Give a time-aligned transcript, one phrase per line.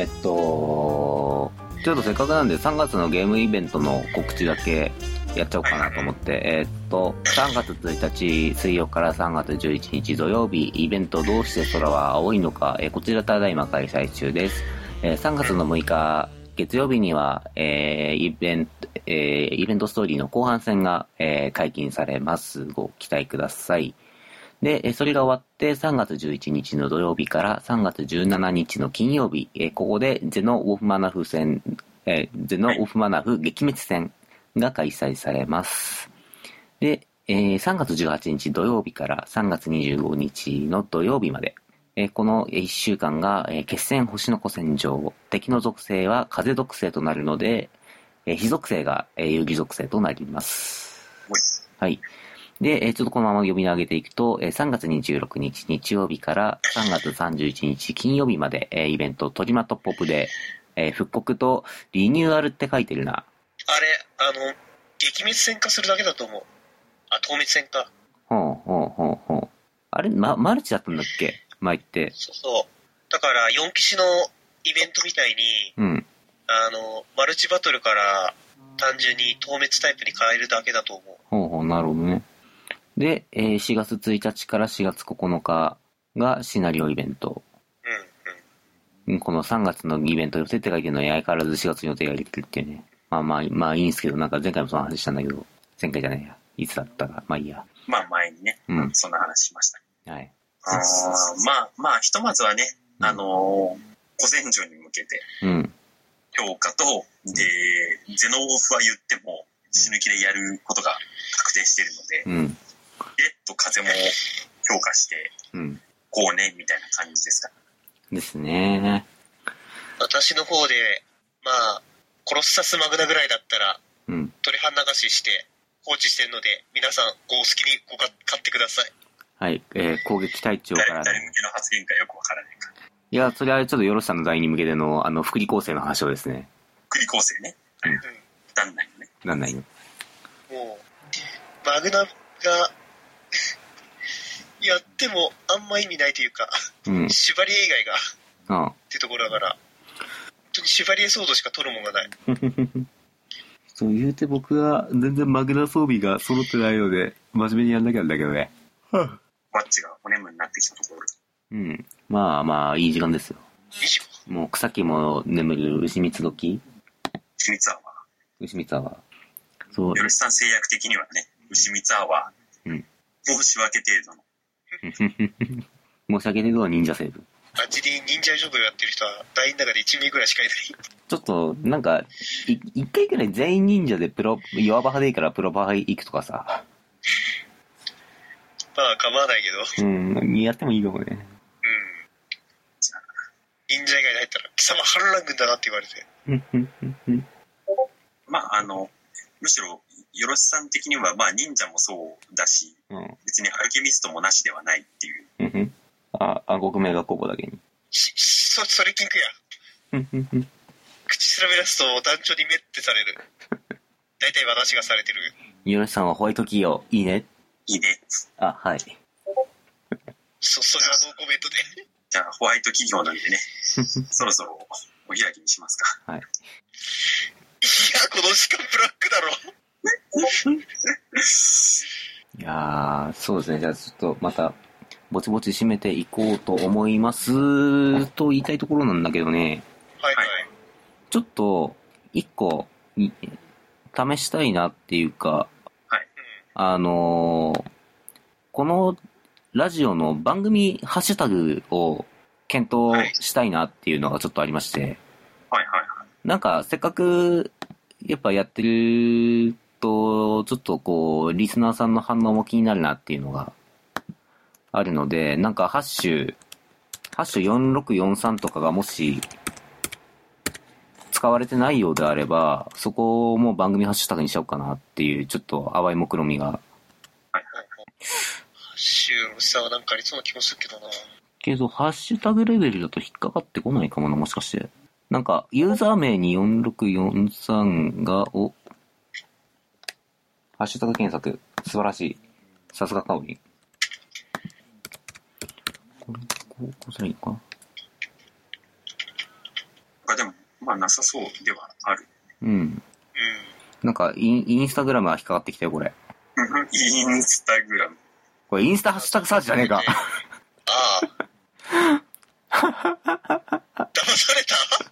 [0.00, 1.52] えっと、
[1.84, 4.92] ちょっとせっかくなんで3月のゲームイベントの告知だけ
[5.36, 14.64] やっちゃおうかなと思って、 えっと、3月1日水曜から3月11日土曜日、イベントどうして空は青いのか、えーこちらただいま開催中です。
[15.02, 22.64] えー3月の6日、月曜日には、えーイベント、えーイベントストーリーの後半戦が、えー解禁されます。
[22.64, 23.94] ご期待ください。
[24.62, 31.62] で、えーそれが終わって3月11日の土曜日から3月17日の金曜日、えーここでゼノ・ウォフマナフ戦、
[32.04, 34.12] えーゼノ・ウォフマナフ撃滅戦
[34.56, 36.10] が開催されます。
[36.78, 41.54] で、えー3月18日土曜日から3月25日の土曜日まで、
[41.96, 47.70] えーこの1週間が、えー決戦星の子戦場、敵の属性は風属性となるので、
[48.26, 51.08] えー火属性が、えー遊戯属性となります。
[51.78, 51.98] はい。
[52.60, 60.28] で、えーちょっとこのまま読み上げていくと、えー3月26日日曜日から3月31日金曜日まで、えーイベントトリマトポップで、
[60.76, 63.12] えー復刻とリニューアルって書いてるな。
[63.12, 64.54] あれ、あの、
[64.98, 66.42] 撃滅戦化するだけだと思う。
[67.10, 67.90] あ、透滅戦か。
[68.26, 69.48] ほうほうほうほう。
[69.90, 71.34] あれ、ま、マルチだったんだっけ？
[71.60, 72.10] 前って。
[72.14, 73.12] そうそう。
[73.12, 74.04] だから、4騎士の
[74.64, 76.06] イベントみたいに、うん。
[76.46, 78.34] あの、マルチバトルから
[78.76, 81.16] 単純に透滅タイプに変えるだけだと思う。
[81.24, 82.22] ほうほう、なるほどね。
[83.00, 85.78] で、えー4月1日から4月9日
[86.18, 87.42] がシナリオイベント。
[87.82, 89.14] うん、うん。
[89.14, 92.84] うんこの3月のイベント予定って書いてるのに相変わらず4月に予定ができてるっていうね。
[93.08, 95.46] まあまあ、まあいいんですけど、なんか前回もその話したんだけど、
[95.80, 96.36] 前回じゃないや。
[96.58, 97.24] いつだったか。
[97.26, 97.64] まあいいや。
[97.86, 100.12] まあ前にね、うんそんな話しました。
[100.12, 100.30] はい。
[100.66, 102.64] あーまあまあ、ひとまずはね、
[103.00, 103.78] あのー、
[104.18, 105.72] 古戦場に向けてうん。
[106.32, 106.84] 評価と、
[107.24, 107.32] で、
[108.14, 110.90] ゼノオフは言っても死ぬ気でやることが
[111.38, 111.92] 確定している
[112.28, 112.56] ので、うん。
[113.16, 113.88] レッド風も
[114.68, 115.80] 評価して、うん。
[116.10, 117.50] こうね、みたいな感じですか？
[118.10, 119.04] ですね。
[120.00, 121.02] 私の方で、
[121.44, 121.82] まあ、
[122.24, 123.78] コロッサスマグナぐらいだったら、
[124.08, 124.32] うん。
[124.42, 125.46] 鳥半流しして
[125.84, 128.92] 放置してるので、皆さんごお好きにごか買ってください。
[129.38, 129.62] はい。
[129.74, 132.72] えー攻撃隊長から、誰誰向けの発言かよくわからないか。
[133.12, 136.48] いや、それはちょっとヨロシさんの代に向けての、あの、福利厚生の話をですね。
[136.88, 137.56] 栗構成ね？
[137.84, 138.00] うん
[138.54, 139.08] 団内のね。
[139.24, 139.60] なんないの。
[140.50, 140.78] も
[141.64, 142.08] う、マグナが、
[144.62, 146.48] やってもあんま意味ないというか、
[146.86, 147.10] うん。
[147.10, 147.96] シュバリエ以外が、っ
[148.48, 149.56] あてところだから、
[149.96, 150.06] 本
[150.52, 152.10] 当にシュバリエソードしか取るもんがない。
[153.74, 158.50] そう言うて僕は全然マグナ装備が揃ってないので、真面目にやんなきゃなんだけどね。
[158.92, 161.00] ワッチがお眠になってきたところ。
[161.52, 161.86] うん。
[162.08, 163.38] まあまあ、いい時間ですよ。
[163.82, 164.02] 以上。
[164.26, 166.60] もう草木も眠る牛蜜時？
[167.38, 167.80] 牛蜜アワ
[168.38, 169.02] 牛蜜は。
[169.72, 169.96] そうー。
[169.96, 170.02] よ。
[170.02, 172.70] ろしさん制約的にはね、牛蜜アワー。
[172.70, 172.84] うん。
[173.24, 174.24] 申し訳程度の。
[176.20, 177.24] 申し訳ねえのは忍者セーブ。
[177.54, 180.56] あっちに忍者ジョブやってる人は、団員の中で1名ぐらいしかいない。
[181.08, 182.04] ちょっと、なんか、
[182.46, 186.64] い一回くらい全員忍者でプロ、弱バ派でいいからプロバ派行くとかさ。
[188.76, 191.06] まあ、構わないけど、うん、やってもいいかもね。
[191.10, 191.18] うん。
[192.80, 193.02] じゃあ、
[193.68, 196.06] 忍者以外に入ったら、貴様反乱軍だなって言われて。
[198.28, 198.88] まあ、あの、
[199.40, 199.82] むしろ、
[200.12, 203.16] よろしさん的には、まあ、忍者もそうだし、うん。
[203.24, 205.24] 別にアルケミストもなしではないっていう。
[205.38, 205.74] うんうん。
[206.12, 207.58] あ、あ、国名がここだけに。
[207.90, 209.24] し、そ、それ聞くや。
[209.92, 210.48] うんうんうん
[211.06, 213.18] 口調べ出すと団長にメってされる。
[214.20, 215.34] 大体私がされてる。
[215.64, 217.24] よろしさんはホワイト企業、いいね。
[217.66, 218.00] いいね。
[218.36, 218.78] あ、はい。
[220.40, 221.56] そ、それはノーコメントで。
[222.10, 223.38] じゃあ、ホワイト企業なんでね、
[224.10, 224.68] そろそろ
[225.08, 226.12] お開きにしますか。
[226.12, 226.20] はい。
[226.20, 229.32] いや、この時間ブラックだろ。
[232.38, 233.60] いやー、そうですね。
[233.60, 234.54] じゃあちょっとまた、
[235.10, 238.06] ぼちぼち締めていこうと思います。
[238.12, 239.62] と言いたいところなんだけどね、
[240.00, 240.26] はいはい。
[241.10, 241.76] ちょっと、
[242.12, 242.66] 一個、
[242.96, 243.10] い
[243.96, 245.48] 試したいなっていうか、
[245.88, 246.06] はい。
[246.54, 247.70] あのー
[248.52, 248.96] この
[249.52, 252.04] ラジオの番組ハッシュタグを
[252.48, 252.94] 検討
[253.24, 254.96] したいなっていうのがちょっとありまして、はいはい
[255.50, 255.62] は
[256.04, 256.28] い。
[256.28, 257.52] なんかせっかく
[258.04, 263.52] やっぱやってると、ちょっとこう、リスナーさんの反応も気になるなっていうのが
[264.72, 266.34] あるので、なんかハッシュ、
[267.16, 269.20] ハッシュ4643とかがもし
[271.20, 276.60] 使われてないようであれば、そこも番組ハッシュタグにしようかなっていう、ちょっと淡い目論みが。
[278.74, 280.86] シュールさはなんかありそうな気もするけどな。
[281.38, 284.70] けど、ハッシュタグレベルだと引っかかってこないかもな、もしかして。
[285.10, 288.54] なんか、ユーザー名に4643が、お、
[290.60, 292.18] ハッシュタグ検索、素晴らしい。
[292.74, 293.38] さすがカオリン。
[296.00, 296.20] これ、
[296.50, 297.40] こう、こうしたらいいか
[300.60, 302.06] まあなさそうではある。
[302.42, 302.50] うん。
[302.50, 302.82] うん。
[303.82, 305.94] なんかイン、インスタグラムが引っかかってきたよ、これ。
[306.36, 307.96] インスタグラム。
[308.50, 309.80] これインスタハッシュタグサーチじゃねえか。
[309.80, 309.82] あ
[312.50, 312.60] あ。
[312.60, 314.44] 騙され
[314.84, 314.89] た？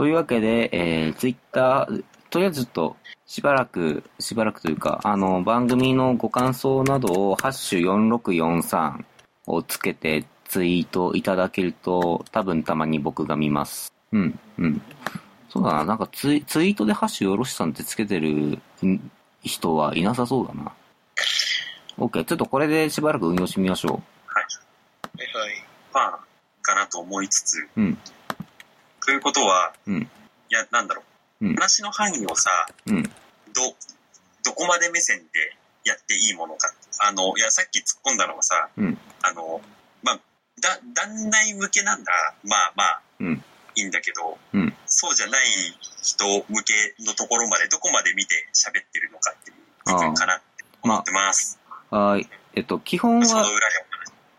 [0.00, 9.04] というわけで、えー、ツイッター、とりあえずちょっと、しばらく、しばらくというか、あの、番組のご感想などを、ハッシュ4643
[9.46, 13.92] をつけてツイートいただけると、多分たまに僕が見ます。
[14.12, 14.80] うん、うん。
[15.50, 19.10] そうだな、なんかツイツイートでハッシュよろしさんってつけてるん
[19.42, 20.72] 人はいなさそうだな。
[21.98, 24.44] OK、ちょっとこれでしばらく運用してみましょはい。
[25.18, 25.64] はいはい。
[25.92, 26.20] まあ、
[26.62, 27.68] かなと思いつつ、う。
[27.76, 27.98] うん、
[29.10, 30.06] ということは、うん、い
[30.50, 31.02] や、なんだろ
[31.40, 31.46] う。
[31.46, 32.50] うん話の範囲をさ、
[32.86, 33.10] うん、ど、
[34.44, 35.24] どこまで目線で
[35.84, 36.72] やっていいものか。
[37.00, 39.60] あの、いや、さっき突っ込んだのはさ、うん、あの、
[40.04, 40.20] まあ、
[40.60, 42.12] だ、団内向けなんだ。
[42.44, 43.42] まあまあ、うん、
[43.74, 44.72] いいんだけど、うん。
[44.86, 45.46] そうじゃない
[46.02, 49.56] 人向けのところまでどこまで見て喋ってるのかっていう
[49.86, 51.58] 部分かなって思ってます。
[51.90, 52.28] はーい。
[52.54, 53.56] えっと、基本はその、裏で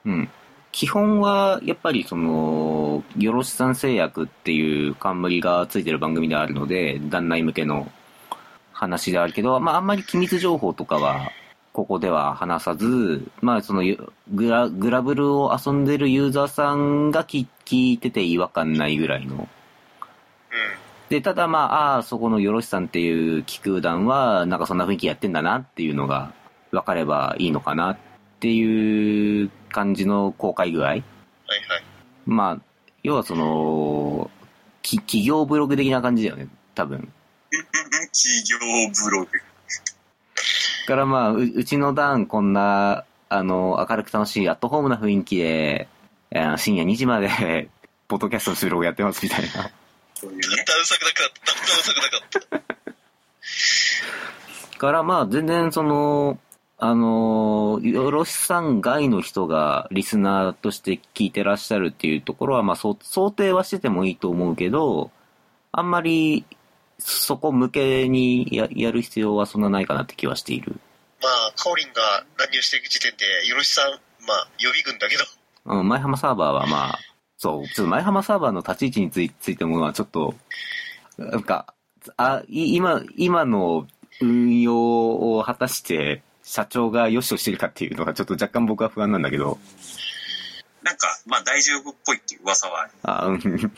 [0.06, 0.30] うん。
[0.72, 7.92] 基本は、やっぱりその、よろしさん製薬っていう冠がついてる番組であるので、団内向けの
[8.72, 11.32] 話であるけど、まああんまり機密情報とかは、
[11.74, 13.84] ここでは話さず、まあその、
[14.34, 19.36] グラ、グラブルを遊んでるユーザーさんが聞聞いてて違和感ないぐらいの。
[19.36, 19.48] うん。
[21.10, 26.34] で、ただまあ、ああ、そこのよろしさんっていう気空団は、なんかそんな雰囲気やってんだなっていうのが
[26.72, 27.98] 分かればいいのかなっ
[28.42, 30.88] ていう感じの公開具合？
[30.88, 31.04] はいはい。
[32.26, 32.62] まあ、
[33.04, 34.32] 要はその、
[34.82, 37.14] き企業ブログ的な感じだよね、多分。
[37.52, 38.58] 企業
[39.06, 39.30] ブログ。
[40.88, 45.88] からまあ、ううちの段こんな、あの、明るく楽しいアットホームな雰囲気で、
[46.58, 47.70] 深夜2時まで、
[48.10, 49.70] ポッドキャストの収録やってますみたいな。
[50.16, 51.54] そういうだんだんうさくなくなった。
[51.54, 52.62] だんだんうさくなくなっ
[54.72, 54.78] た。
[54.80, 56.40] からまあ、全然その、
[56.84, 62.96] あの、よろしさん外の人がリスナーとして聞いてらっしゃるっていうところは、まあ、想
[63.30, 65.12] 定はしててもいいと思うけど、
[65.72, 66.44] あんまり、
[66.98, 70.80] そこ向けにややる必要はそんなないかなって気はしている。
[71.22, 73.92] まあ、カオリンが乱入していく時点で、よろしさん、
[74.26, 75.24] まあ、予備軍だけど、
[75.66, 77.00] うん、前浜サーバーはまあ、
[77.38, 80.34] そう、ちょっと前浜サーバーの立ち位置についついても、ちょっと、
[81.20, 81.76] なんか、
[82.18, 83.86] あ、い今、今の
[84.20, 89.58] 運用を果たして、社長が良しとしてるかっていうのがちょっと若干僕は不安なんだけど、
[90.84, 92.92] なんか、まあ大丈夫っぽいっていう噂はある。
[93.04, 93.72] あ、うん、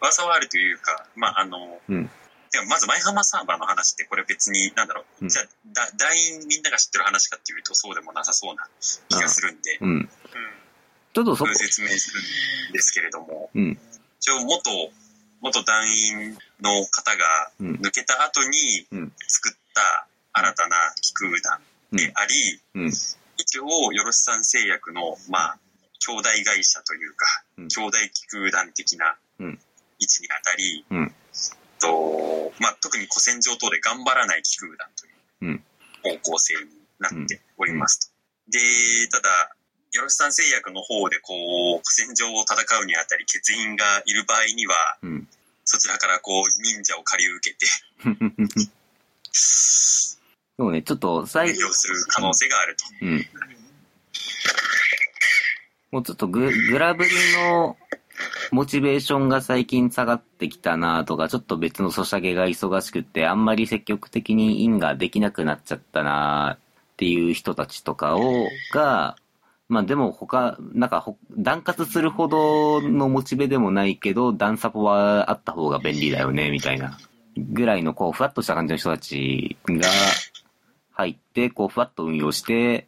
[0.00, 2.10] 噂はあるというか、まああの、うん、
[2.54, 5.28] でもまず前浜サーバーの話ってこれ別に、なんだろう、うん。
[5.28, 8.68] じゃあ、だ団員みんなが知ってる話かっていうとそうでもなさそうな
[9.08, 9.90] 気がするんで、うん。
[9.90, 10.08] うん。
[11.12, 12.20] ちょっとそ説明する
[12.70, 13.78] んですけれども、うん、
[14.20, 14.70] 一応元、
[15.42, 17.74] 元団員の方がうん。
[17.82, 21.58] 抜けた後にうん、作った新たな気空団
[21.96, 22.92] であり、うん、
[23.36, 25.58] 一応、よろしさん製薬の、まあ、
[26.06, 27.26] 兄弟会社というか、
[27.58, 27.68] うん。
[27.68, 29.58] 兄弟気空団的なうん。
[29.98, 31.14] 位置にあたり、うん、
[31.80, 35.64] とまあ、特に古戦場等で頑張らない気空団といううん、
[36.02, 38.50] 方向性になっておりますと。
[38.50, 38.58] で、
[39.10, 39.54] ただ、
[39.92, 41.34] よろしさん製薬の方でこ
[41.76, 45.28] う、古戦場を戦うにあたり欠員がいる場合には、うん。
[45.64, 47.66] そちらからこう、忍者を借り受けて、
[50.58, 52.84] そうね、ちょっと、最運用する可能性があると。
[53.02, 53.26] うん。
[55.90, 57.76] もうちょっとググラブリの
[58.50, 69.16] モチベーションが最近下がってきたなとか、ちょっと別のソシャゲが忙しくって、あんまり積極的にインができなくなっちゃったなっていう人たちとかを、が、
[69.68, 76.98] まあでも他、なんかほ、断活するほどのモチベでもないけど、ダンサポはあった方が便利だよね、みたいな。
[77.36, 79.88] ぐらいの、こう、ふわっとした感じの人たちが
[80.94, 82.86] 入って、こう、ふわっと運用して、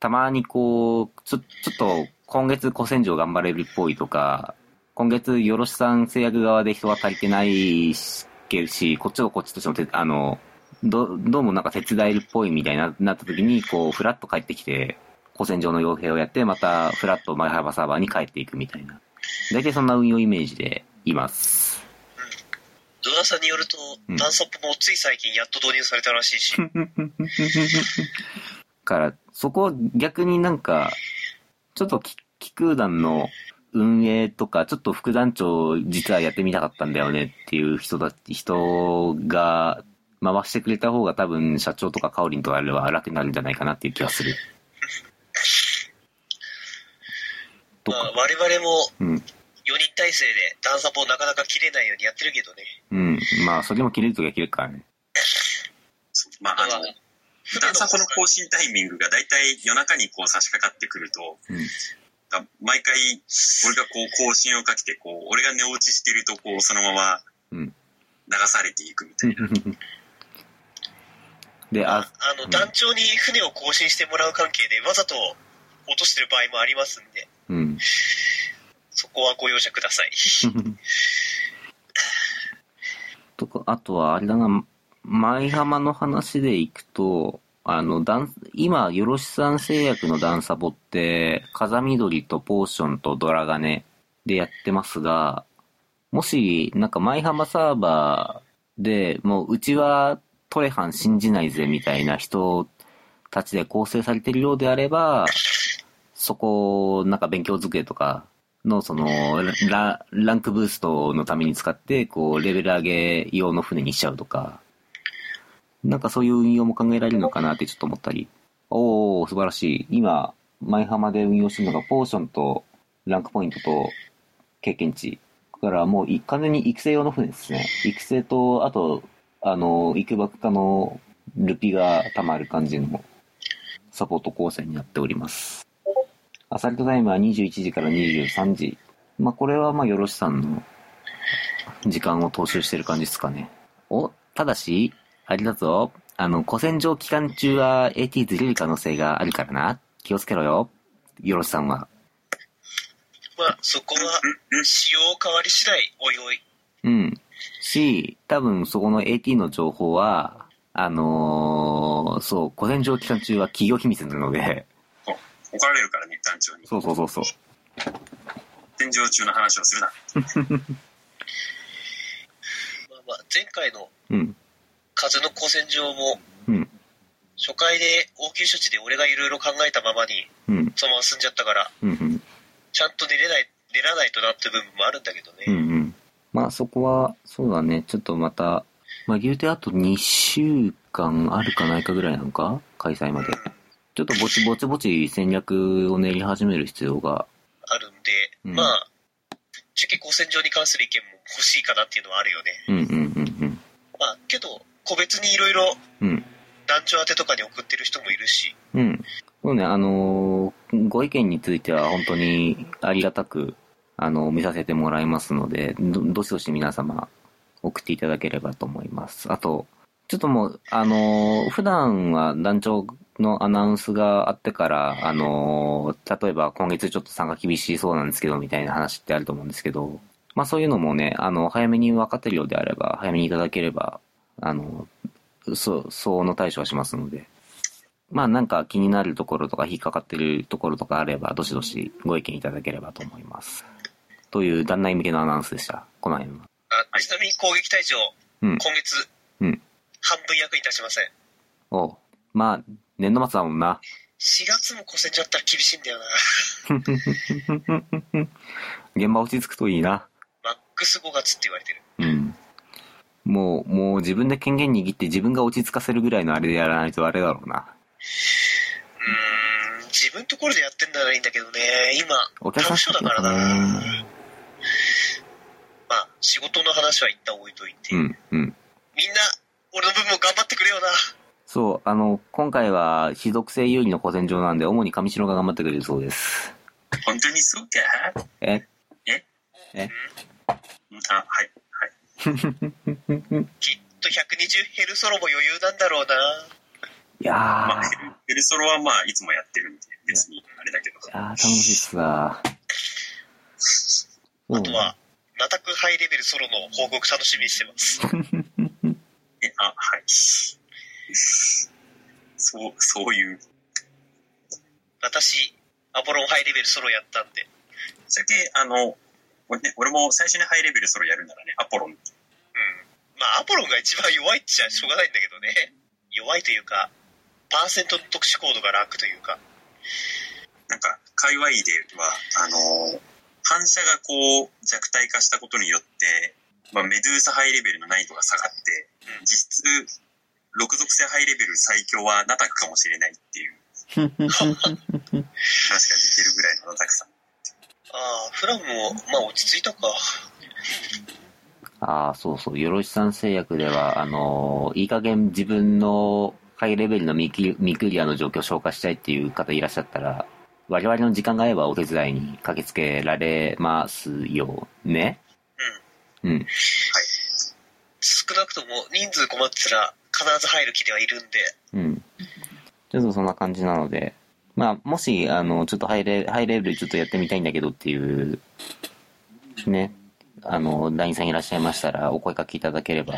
[0.00, 4.54] たまにこう、ちょ、ちょっと、今月古戦場頑張れるっぽいとか、
[4.94, 8.26] 今月よろしさん製薬側で人が足りてないし、
[8.98, 10.38] こっちとこっちとしても、あの、
[10.82, 14.98] ど、どうもなんか手伝えるっぽいみたいな、なった時に、こう、フラッと帰ってきて、
[15.32, 19.00] 古戦場の傭兵をやって、また、フラッと前幅サーバーに帰っていくみたいな。
[19.52, 21.77] 大体そんな運用イメージでいます。
[23.08, 26.56] ドナさんによると、うんダンサップもつい最近やっと導入されたらしいし、
[28.84, 30.92] から、そこ逆になんか、
[31.74, 33.28] ちょっとき気空団の
[33.72, 39.84] 運営とか、ちょっと副団長実はやってみたかったんだよねっていう人だ人が
[40.22, 44.34] 回してくれた方が多分社長とかカオリンとかあれば楽になるんじゃないかなっていう気がする。
[47.86, 49.22] まあ、我々もうん。
[49.68, 52.64] 4人体制で段差ポなかなか切れないようにやってるけどね。
[52.90, 53.20] うん。
[53.44, 54.82] まあ、それでも切れるときは切れるからね。
[56.40, 56.72] まあ、あの、
[57.60, 61.66] 段差この更新タイミングがだいたい夜中にこう差し掛かってくると、うん。
[62.30, 62.94] が毎回
[63.66, 67.20] 俺がこう更新をかけて、こう、俺が寝落ちしてると、こう、そのまま
[67.52, 67.66] うん。
[67.66, 67.74] 流
[68.46, 69.48] されていくみたいな。
[71.72, 75.36] で、まああ、、あの、団長に船を更新してもらう関係でわざと
[75.86, 77.78] 落としてる場合もありますんで、うん。
[79.00, 80.10] そこはご容赦ください。
[83.36, 84.64] とか、あとは、あれだな、
[85.04, 93.84] 舞浜の話でいくと、あの、ダン今、よろしさん製薬のダンサボって、風緑とポーションとドラガネ
[94.26, 95.44] でやってますが、
[96.10, 100.18] もし、なんか舞浜サーバーで、もう、うちは
[100.50, 102.66] トレハン信じないぜみたいな人
[103.30, 105.26] たちで構成されてるようであれば、
[106.14, 108.26] そこを、なんか勉強机とか
[108.64, 109.06] の、その、
[109.70, 114.60] ラランクブーストのために使って、こう、レベル上げ用の船にしちゃうとか、
[115.84, 118.28] なんかそういう運用も考えられるのかなってちょっと思ったり。
[118.70, 119.86] おー、素晴らしい。
[119.90, 122.64] 今、舞浜で運用してるのが、ポーションと、
[123.06, 123.88] ランクポイントと、
[124.60, 125.18] 経験値。
[125.62, 127.66] だからもう、完全に育成用の船ですね。
[127.84, 129.02] 育成と、あと、
[129.40, 131.00] あの、幾ばくかの
[131.36, 133.04] ルピが溜まる感じの
[133.92, 135.67] サポート構成になっております。
[136.50, 138.78] アサルトタイムは21時から23時。
[139.18, 140.62] まあ、これはまあ、よろしさんの
[141.86, 143.50] 時間を踏襲してる感じですかね。
[143.90, 144.94] お、ただし、
[145.26, 145.92] あれだぞ。
[146.16, 149.80] あの、古戦場期間中は AT ずれる可能性があるからな。
[150.02, 150.70] 気をつけろよ。
[151.22, 151.86] よろしさんは。
[153.36, 156.40] まあ、そこは、仕様変わり次第、おいおい。
[156.84, 157.20] うん。
[157.60, 164.66] し、多分そこの AT の情報は、あのーそう、古戦場期間中は企業秘密なので、
[165.52, 166.66] 怒られるからね、団長に。
[166.66, 167.24] そうそうそうそう。
[168.76, 169.92] 天井中の話をするな。
[172.90, 174.36] まあまあ、前回のうん。
[174.94, 176.68] 風の古戦場も、うん。
[177.36, 180.72] 初回で応急処置で俺がいろいろ考えたままに、うん。
[180.74, 181.90] そのまま進んじゃったから、うん。
[181.90, 182.22] うん。
[182.72, 185.44] ちゃんと寝れない、寝らないとなって部分もあるんだけどね。
[185.46, 185.94] うんうん。
[186.32, 188.64] まあそこは、そうだね、ちょっとまた、
[189.06, 192.60] まあ言うてあと2週間あるかないかぐらいなのか？
[192.78, 193.28] 開催まで。
[193.98, 197.26] ちょっとぼちぼちぼち戦略を練り始める必要が。
[197.68, 198.88] あるんで、うんまあ、
[199.28, 202.52] ぶっちゃけ古戦場に関する意見も欲しいかなっていうのはあるよね。
[202.68, 203.60] うんうんうん
[203.98, 206.08] まあ、けど、個別にいろいろうん。
[206.10, 206.24] うん。
[206.68, 209.04] 団長宛てとかに送ってる人もいるし、うん。
[209.42, 213.56] そうね、あのーご意見については本当にありがたく、
[213.96, 217.08] あの見させてもらいますので、ど、どしどし皆様
[217.64, 219.32] 送っていただければと思います。
[219.32, 219.66] あと、
[220.06, 222.86] ちょっともう、あのー普段は団長
[223.18, 230.00] のアナウンスがあってから、あのー例えば今月ちょっと参加厳しそうなんですけど、みたいな話ってあると思うんですけど、
[230.34, 234.00] まあそういうのもね、あの、早めに分かってるようであれば、早めにいただければ、
[234.40, 234.86] あの、
[235.54, 237.26] そう、相応の対処はしますので。
[238.10, 243.64] まあなんか気になるところとか引っかかってるところとかあれば、どしどしご意見いただければと思います。
[244.30, 245.84] という団内向けのアナウンスでした。
[246.00, 246.46] この辺は。
[246.92, 247.96] あちなみに攻撃隊長、
[248.42, 248.50] うん。
[248.50, 249.08] 今月、
[249.40, 249.60] うん。
[250.00, 251.04] 半分役に立ちません。
[251.70, 251.96] おう
[252.32, 253.80] まあ、年度末だもんな。
[254.18, 256.04] 4月も古戦場あったら厳しいんだよな。
[258.96, 260.08] 現場落ち着くといいな。
[260.42, 261.82] マックス5月って言われてる。
[261.98, 262.34] うん。
[263.24, 267.68] もう、もう自分で権限握って自分が落ち着かせるぐらいのあれでやらないとあれだろうな。
[269.78, 271.60] うーん、自分ところでやってんならいいんだけどね、
[272.00, 273.80] 今、お客さんだからな。
[273.80, 274.06] ね
[275.88, 278.56] まあ、仕事の話は一旦置いといて、うん、うん。
[278.96, 279.20] みんな、
[279.72, 280.88] 俺の分も頑張ってくれよな。
[281.50, 286.52] そう、あの、今回は非属性有利の古戦場なんで、主に上白が頑張ってくれるそうです。
[287.06, 287.62] 本当にそう
[288.12, 288.26] か？
[288.42, 288.68] え？
[289.06, 289.24] え？
[289.72, 289.88] え？
[290.90, 291.50] うんあ、はい。
[291.70, 291.92] はい。
[293.60, 296.14] きっと120ヘルソロも余裕なんだろうな。
[297.20, 300.98] いやー、まあ、ヘルヘルソロはまあ、いつもやってるんで、別にあれだけど。
[300.98, 302.42] いやー楽しいっすわ。
[304.50, 304.96] あとは、
[305.38, 308.02] ナタクハイレベルソロの報告楽しみにしてます。
[309.40, 310.02] え、あ、はい。
[312.48, 313.40] そう、 そういう。
[315.02, 315.54] 私、
[315.92, 318.96] アポロンハイレベルソロやったんで、ぶっちゃけ、あの、
[319.48, 321.90] 俺ね、俺も最初にハイレベルソロやるならね、アポロン。
[321.90, 321.96] うん。
[323.18, 325.72] まあ、アポロンが一番弱いっちゃしょうがないんだけどね。
[326.10, 326.90] 弱いというか、
[327.50, 329.38] パーセントの特殊コードが楽というか。
[330.68, 331.56] なんか、界隈で
[331.96, 332.12] は、
[332.44, 333.00] あの、
[333.42, 336.34] 反射がこう、弱体化したことによって、
[336.72, 338.88] まあ、メドゥーサハイレベルの難易度が下がって、
[339.20, 339.64] うん実質、
[340.54, 343.54] 六属性ハイレベル最強はナタクかもしれないっていう
[343.94, 344.38] 話が出て
[346.24, 347.08] るぐらいのナタクさん。
[347.92, 349.78] あ、フラムも、まあ落ち着いたか。
[351.80, 360.26] ああ、そうそう、よろしさん製薬では、あのーいい加減自分のハイレベルのミクミクリアの状況を消化したいっていう方いらっしゃったら、
[360.68, 365.20] 我々の時間が合えばお手伝いに駆けつけられますよね？
[366.22, 366.32] うん。
[366.32, 366.46] うん。
[368.00, 371.26] 少なくとも人数困ってたら必ず入る気ではいるんで、
[371.74, 372.02] うん。
[372.90, 374.14] ちょっとそんな感じなので、
[374.56, 378.40] まあ、もし、あの、ちょっとハイレハイレベルちょっとやってみたいんだけどっていう、
[379.66, 379.92] ね、
[380.42, 383.14] あの、団員さんいらっしゃいましたら、お声かけいただければ、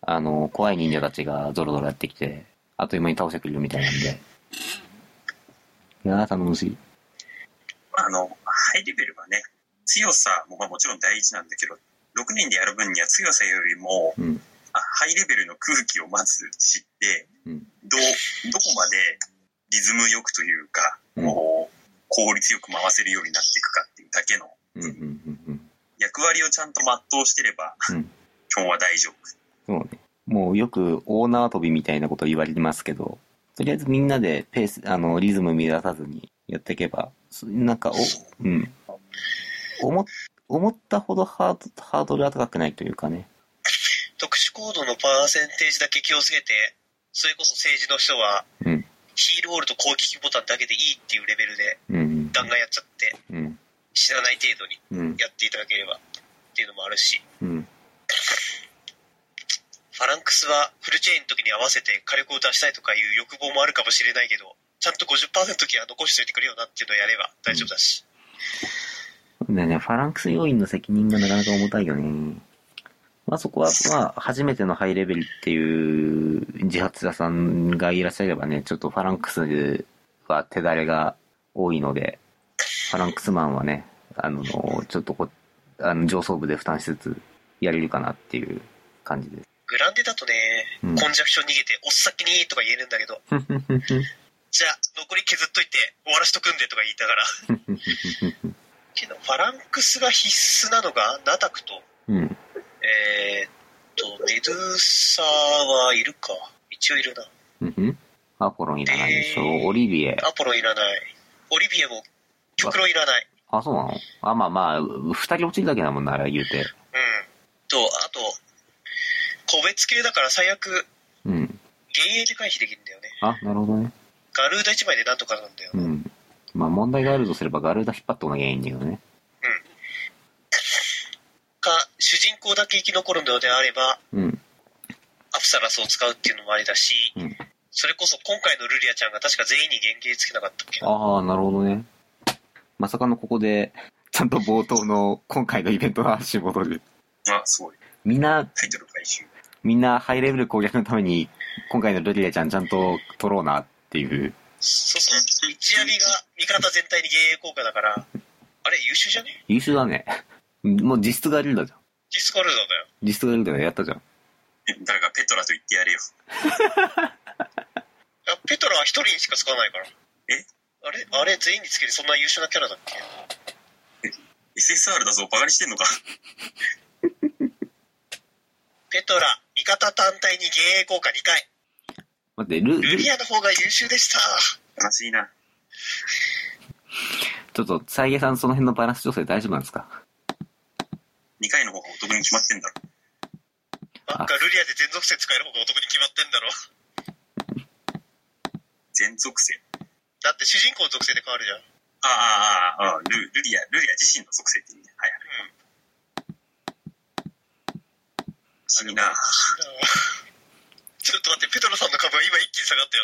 [0.00, 2.44] あの、怖い忍者たちがゾロゾロやってきて、
[2.76, 4.20] あっという間に倒してくれるみたいなんで。
[6.04, 6.76] いやー、頼もしい。
[7.92, 9.42] あの、ハイレベルはね、
[9.84, 11.78] 強さもまあもちろん大事なんだけど、6
[12.34, 14.40] 人でやる分には強さよりも、うん。
[14.72, 17.58] あハイレベルの空気をまず知って、うん。
[17.84, 19.18] どう、どこまで
[19.70, 21.76] リズムよくというか、うんこう、
[22.08, 24.50] 効率よく回せるようになっていくかっていうだけの。
[25.98, 28.10] 役割をちゃんと全うしてれば、うん
[28.52, 29.14] 基本は大丈夫。
[29.66, 29.98] そうね。
[30.26, 33.18] もうよくオーナー跳びみたいなこと言われますけど、
[33.56, 37.94] とりあえずみんなでペース、あの、リズム乱さずにやっていけば、そなんか、お、
[38.44, 38.70] うん。
[39.82, 40.04] 思っ、
[40.48, 43.26] 思ったほどハード、ハードルは高くないというかね。
[44.22, 46.54] 特殊コードのパーセンテージだけ気をつけて、
[47.10, 48.86] それこそ政治の人は、うん。
[49.18, 52.30] ヒールオールと攻撃ボタンだけでいいっていうレベルでうん。
[52.30, 53.58] 弾丸やっちゃって、うん。
[53.92, 55.16] 死なない程度にうん。
[55.18, 55.98] やっていただければっ
[56.54, 57.66] ていうのもあるし、うん。
[59.90, 68.06] ファランクスはフルチェーンの時に合わせて火力を出したいとかいう欲望もあるかもしれないけど、ちゃんと50%の時は残しておいてくれよなっていうのをやれば大丈夫だし。
[69.50, 72.38] でね、ファランクス要員の責任がなかなか重たいよね。
[73.32, 79.86] まあそこは、まあ、初めてのハイレベルっていう自発者さんがいらっしゃればね、ちょっとファランクス
[80.28, 81.16] は手だれが
[81.54, 82.18] 多いので、
[82.90, 85.30] ファランクスマンはね、あの、ちょっとこ、
[85.78, 87.16] あの、上層部で負担しつつ、
[87.62, 88.60] やれるかなっていう
[89.02, 89.48] 感じです。
[89.66, 90.34] グランデだとね、
[90.84, 97.24] うんコンジャクション逃げて、おっさきにとか言えるんだけど、 じゃあ残り削っといて終わらしとくんでとか言いたから。
[98.92, 102.36] けど、ファランクスが必須なのが、ナタクと、うん。
[102.92, 103.50] えーっ
[103.96, 106.28] と、メドゥーサはいるか。
[106.70, 107.26] 一応いるな。
[107.62, 107.98] うんうん。
[108.38, 109.66] アポロンいらないでしょ。
[109.66, 110.16] オリビエ。
[110.22, 111.00] アポロンいらない。
[111.50, 112.02] オリビエも、
[112.56, 113.26] 極論いらない。
[113.50, 113.94] あ、そうなの？
[114.22, 116.58] あ、まあまあ、二人落ちるだけだもんな、あれ言うて。
[116.58, 116.64] うん。
[117.68, 118.20] と、あと、
[119.46, 120.86] 個別系だから最悪、
[121.24, 121.34] うん。
[121.94, 123.08] 幻影で回避できるんだよね。
[123.20, 123.92] あ、なるほどね。
[124.34, 125.70] ガルーダ1枚でなんとかなんだよ。
[125.74, 126.10] うん。
[126.54, 128.98] まあ問題があるとすればガルーダ引っ張っておなきゃいいんだけどね。
[131.60, 131.70] か、
[132.02, 134.40] 主人公だけ生き残るのであれば、うん。
[135.32, 137.36] アプサラスを使うっていうのもありだし、うん。
[137.70, 141.84] それこそ今回のルリアちゃんが確か全員に原型つけなかったっけなああ、なるほどね。
[142.78, 143.72] まさかのここで、
[144.10, 146.82] ちゃんと冒頭の今回のイベントの話に戻る。
[147.30, 147.76] あ、すごい。
[148.04, 149.24] みんな、タイトル回収。
[149.62, 151.28] みんなハイレベル攻略のために、
[151.70, 154.34] 今回のルリアちゃんちゃんと取ろうなっていう。
[154.58, 155.50] そうそう。
[155.50, 158.06] 一闇が味方全体に幻影効果だから、
[158.64, 159.44] あれ優秀じゃね？
[159.46, 160.04] 優秀だね。
[160.64, 161.78] もう実質ガルーダじゃん。
[162.12, 162.86] ディスカルーダだよ。
[163.02, 164.02] 実質ガルーダやったじゃん。
[164.68, 165.98] え 誰かペトラと言ってやれよ。
[168.26, 169.86] いやペトラは一人にしか使わないから。
[170.28, 170.44] え？
[170.84, 171.06] あれ？
[171.10, 172.94] あれ全員につけるそんな優秀なキャラだっけ？
[174.60, 175.84] SSR だぞ、バカにしてんのか。
[178.90, 181.48] ペトラ、味方単体に幻影効果2回。
[182.36, 184.20] 待って、ル、ルルリアの方が優秀でした。
[184.84, 185.30] 悲しいな。
[187.54, 190.01] ちょっと、サイゲさんその辺のバランス調整大丈夫なんですか？
[191.42, 192.74] 2回の方がお得に決まってんだろ。
[194.14, 196.48] なんかルリアで全属性使える方がお得に決まってんだろ。
[198.94, 199.58] 全属性？
[200.22, 201.58] だって主人公の属性で変わるじゃん。
[201.58, 202.10] ああ、
[202.78, 204.94] ああ、ああ、ルルリア、ルリア自身の属性って意味ね。
[204.96, 205.52] はいはい。
[208.66, 209.02] 不思議な。
[210.98, 212.98] ちょっと待って、ペトラさんの株は今一気に下がった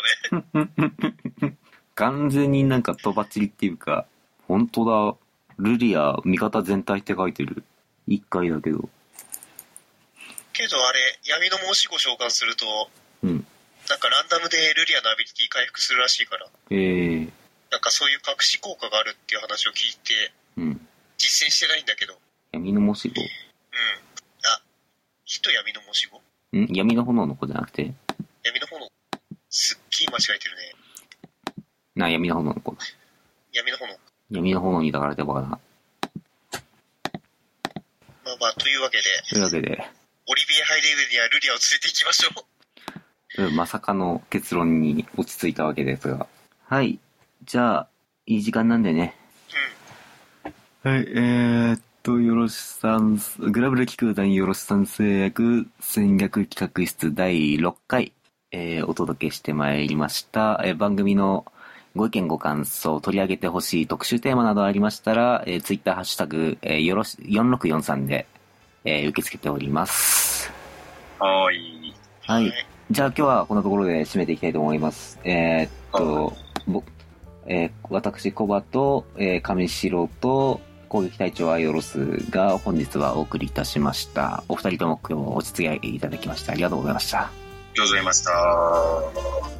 [1.43, 1.57] よね。
[1.97, 4.07] 完全になんかとばっちりっていうか、
[4.47, 5.17] 本当だ。
[5.59, 7.65] ルリア、味方全体って書いてる。
[8.09, 8.89] 一回だけど。
[10.53, 12.91] けどあれ、闇の申し子召喚すると、
[13.23, 13.47] うん。
[13.89, 17.31] なんかランダムでルリアのアビリティ回復するらしいから、えー。
[17.71, 20.89] なんかそういう隠し効果があるっていう話を聞いて、うん。
[21.17, 22.65] 実践してないんだけど、うん。
[22.65, 23.21] 闇の申し子？
[23.21, 24.63] あ、
[25.25, 26.17] 火と闇の申し子？
[26.57, 26.67] ん？
[26.75, 27.93] 闇の炎の子じゃなくて？
[28.43, 28.89] 闇の炎。
[29.51, 30.73] すっげえ間違えてるね。
[31.95, 32.79] な、闇の炎の子だ。
[33.53, 33.95] 闇の炎。
[34.31, 35.49] 闇の炎に抱かれてばかな。
[35.49, 35.59] ま
[38.33, 39.83] あまあ、というわけで、というわけで、
[40.27, 42.29] オリビエハイレベルにはルリアを連れて行きましょ
[43.39, 43.45] う。
[43.47, 46.27] うんまさかの結論に落ち着いたわけですが。
[46.67, 46.99] はい。
[47.45, 47.89] じゃあ、
[48.27, 49.15] いい時間なんでね。
[50.85, 50.93] うん。
[50.93, 58.13] はい、えー、っと、よろしさん、グラブ歴空団よろしさん製薬戦略企画室第6回、
[58.51, 60.61] えー、お届けしてまいりました。
[60.63, 61.51] えー番組の
[61.97, 68.27] ご意見ご感想、取り上げてほしい特集テーマなどありましたら、えー、ツイッターハッシュタグ、えー、よろし、4643で、
[68.85, 70.51] えー受け付けております。
[71.19, 71.95] はーい。
[72.23, 72.53] はい。
[72.91, 75.19] じゃあ今日はこんなところで締めていきたいと思います。
[75.25, 76.33] えーっと、
[76.67, 76.83] ぼ
[77.47, 84.43] えー私、コバと、えー、上白と、攻撃隊長アイオロスが本日はお送りいたしました。
[84.49, 87.21] お二人とも今日お付き合いいただきましてありがとうございました。
[87.21, 87.31] あ
[87.75, 89.58] りがとうございました。